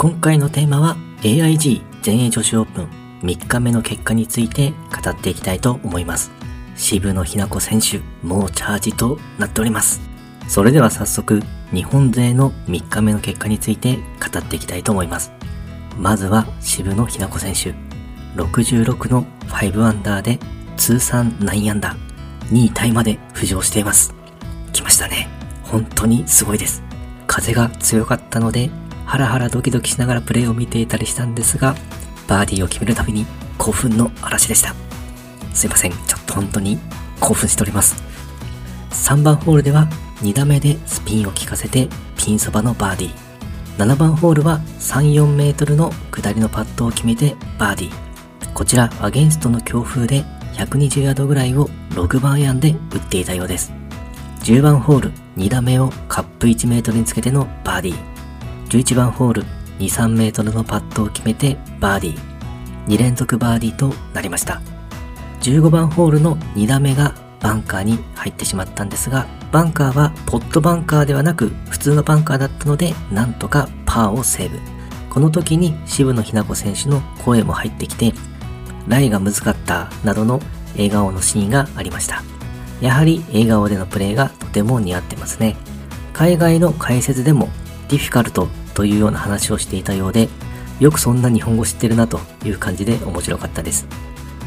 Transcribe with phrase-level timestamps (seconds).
[0.00, 2.88] 今回のテーマは AIG 全英女子オープン
[3.20, 6.30] 3日目の結果について語っていきたいと思います。
[6.74, 10.00] 渋野日向子選手、もうチャージとなっております。
[10.48, 15.32] それでは早速、日本勢の3日目の結果について語っていきたいと思います。
[15.98, 17.74] まずは渋野日向子選手。
[18.40, 20.38] 66の5アンダーで
[20.78, 24.14] 通算9アンダー、2位タイまで浮上しています。
[24.72, 25.28] 来ましたね。
[25.62, 26.82] 本当にすごいです。
[27.26, 28.70] 風が強かったので、
[29.10, 31.74] ハラハラドキドキしながらプレーを見ていたりしたんですが、
[32.28, 33.26] バーディーを決めるたびに
[33.58, 34.72] 興奮の嵐でした。
[35.52, 35.90] すいません。
[35.90, 36.78] ちょっと本当に
[37.18, 37.96] 興奮しております。
[38.90, 39.88] 3番ホールでは
[40.22, 43.84] 2打目でスピンを効かせてピンそばのバーディー。
[43.84, 48.52] 7番ホールは3、4メートルの下りのパットを決めてバーディー。
[48.54, 53.72] こちらアゲンストの強風で120ヤードぐらいを6番アイアンで打っていたようです。
[54.44, 58.09] 10番ホール2打目をカップ1メートルにつけてのバーディー。
[58.70, 59.42] 11番ホール
[59.80, 62.20] 2、3メートルのパットを決めてバーディー。
[62.86, 64.62] 2連続バーディーとなりました。
[65.40, 74.60] 15番ホールの2打目がバンカーに入ってしまったんですが、バンカーはポットバンカーではなく普通のバンカーだったので、なんとかパーをセーブ。
[75.12, 78.14] この時に渋野日向子選手の声も入ってきて、
[78.86, 80.40] ライが難かったなどの
[80.74, 82.22] 笑顔のシーンがありました。
[82.80, 85.56] やはり笑顔でのプレーがとても似合ってますね。
[86.12, 87.48] 海外の解説でも
[87.88, 90.28] ディフィカルトというような話をしていたようで、
[90.78, 93.86] よくそんな日本語知ってるなという感じで面白かったです。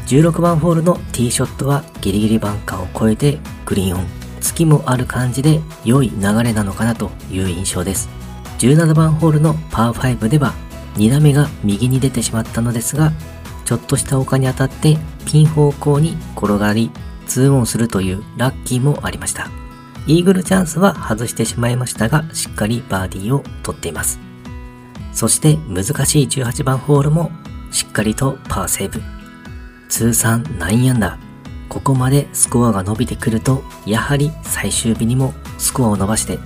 [0.06, 4.06] 16番ホールのティーショットはギリギリバンカーを越えてグリーンオン。
[4.40, 8.08] 月もある感じで良い流れなのかなという印象です。
[8.58, 10.52] 17番ホールのパー5では
[10.96, 13.12] 2打目が右に出てしまったのですが、
[13.64, 16.90] ちょっとした丘に当たってピン方向に転がり、
[17.26, 19.50] 2オンするというラッキーもありました。
[20.06, 24.20] イーグルチャンスは外してしまいましたが、しっかりバーディーを取っています。
[25.12, 27.30] そして難しい18番ホールも
[27.70, 29.00] しっかりとパーセーブ。
[29.88, 31.68] 通算9アンダー。
[31.68, 36.38] ここまでスコアが伸びてくると、やはり最終日にもスコアを伸ばして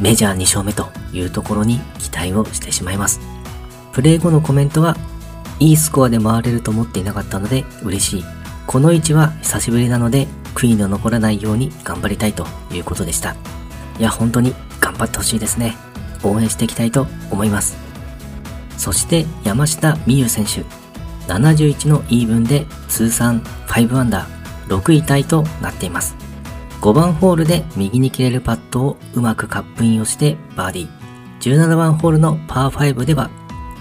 [0.00, 3.20] メジャー2勝目というところに期待をしてしまいます。
[3.92, 4.96] プレイ後のコメントは、
[5.60, 8.24] いいスコアで回れると思っていなかったので嬉しい。
[8.66, 13.36] この位置は久しぶりなので悔いの残らないように頑張りたいということでした。
[13.98, 15.76] いや、本当に頑張ってほしいですね。
[16.22, 17.76] 応援していきたいと思います。
[18.76, 20.64] そして山下美夢選手。
[21.32, 26.16] 71のイーブンで通算5アンダー6位タイとなっています。
[26.80, 31.04] 5番ホールで右に切れるパットをうまくカップインをしてバーディー。
[31.40, 33.30] 17番ホールのパー5では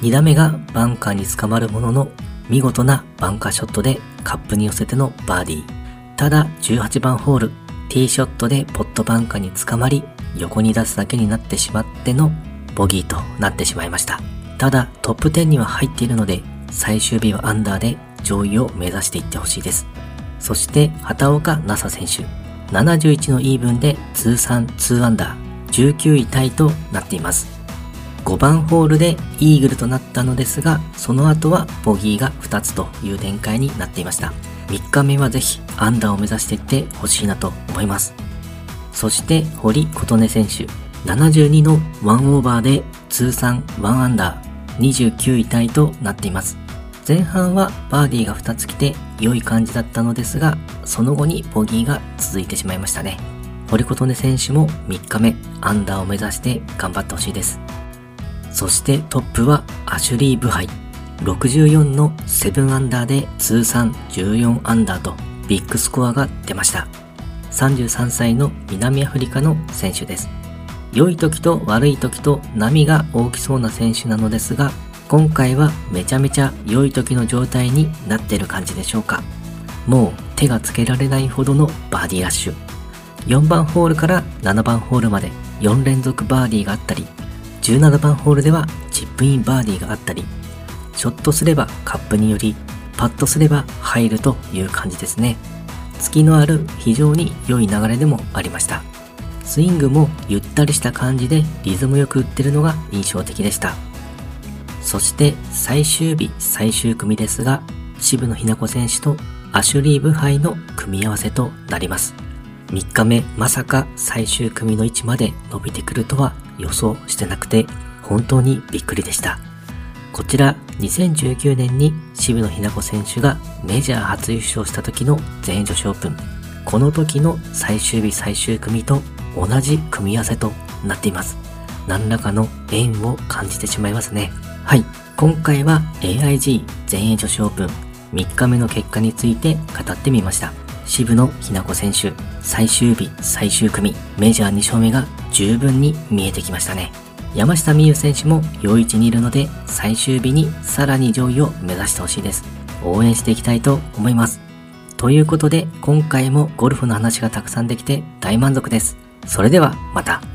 [0.02, 2.08] 2打目がバンカーに捕まるものの
[2.50, 5.83] 見事なバンカーショットでカップに寄せてのバーディー。
[6.18, 7.50] ただ18番ホール、
[7.90, 10.04] ティーショットでポットバンカーに捕まり
[10.38, 12.32] 横に出すだけになってしまっての
[12.76, 14.20] ボギーとなってしまいました。
[14.58, 16.42] ただトップ10には入っているので
[16.72, 19.86] 最終日はアンダーで上位を目指していってほしいです。
[20.40, 22.44] そして畑岡奈紗選手
[22.74, 27.48] 71のイーブンで通算2アンダー19位タイとなっています。
[28.26, 34.34] 5番ホールでイーグルとなったのですが、その後はボギーが2つという展開になっていました。
[34.68, 38.14] 3日目はぜひアンダーを目指していってほしいなと思います。
[38.92, 40.68] そして堀琴音選手、
[41.06, 46.58] 72の1オーバーで通算1アンダー29位タイとなっています。
[47.08, 53.18] 前半はバーディーが2つ来て良い感じだったのですが、その後にボギーが続いてしまいましたね。
[53.70, 57.60] 堀琴音選手も3日目アンダーを目指して頑張ってほしいです。
[58.52, 60.83] そしてトップはアシュリー・ブハイ。
[61.20, 65.16] 64の7アンダーで通算14アンダーと
[65.48, 66.88] ビッグスコアが出ました。
[67.52, 70.30] 33歳の南アフリカの選手です。
[70.92, 74.72] 良い時と悪い時と波が大きそうな選手なのですが、
[75.08, 79.22] 今回はめちゃめちゃ良い時の状態になっている感じでしょうか。
[79.88, 82.54] もう手がつけられないほどのバーディーラッシュ。
[83.28, 85.32] 4番ホールから7番ホールまで
[85.62, 87.06] 4連続バーディーがあったり、
[87.62, 90.26] 17番ホールではチップインバーディーがあったり、
[90.96, 92.56] ショットすればカップにより、
[92.98, 95.38] パットすれば入るという感じですね。
[96.00, 98.84] 月のある非常に良い流れでもありました。
[99.44, 103.76] スイングもゆったりした感じでリズムよく打ってるのが印象的でした。
[104.82, 107.62] そして最終日最終組ですが、
[108.00, 109.16] 渋野日向子選手と
[109.52, 112.14] アシュリー・ブハイの組み合わせとなります。
[112.68, 117.68] 3日目まさか最終組の位置まで伸びてくるとは予想してなくて
[118.02, 119.53] 本当にびっくりでした。
[120.14, 126.18] こちら2019年に渋野日向子選手がメジャー初優勝した時の全英女子オープン。
[126.66, 129.02] この時の最終日最終組と
[129.36, 130.52] 同じ組み合わせと
[130.86, 131.36] なっています。
[131.88, 134.32] 何らかの縁を感じてしまいますね。
[134.64, 134.86] はい。
[135.18, 137.68] 今回は AIG 全英女子オープン
[138.14, 140.54] 3日目の結果について語ってみました。
[140.86, 146.92] 渋野日向子選手、最終日最終組、メジャー2勝目が十分に見えてきましたね。
[147.36, 152.44] 山下美優選手も良い位置にいるので、最終日にさらに上位を目指してほしいです。
[152.84, 154.40] 応援していきたいと思います。
[154.98, 158.98] ということで、今回もゴルフの話がたくさんできて大満足です。
[159.26, 160.33] それではまた。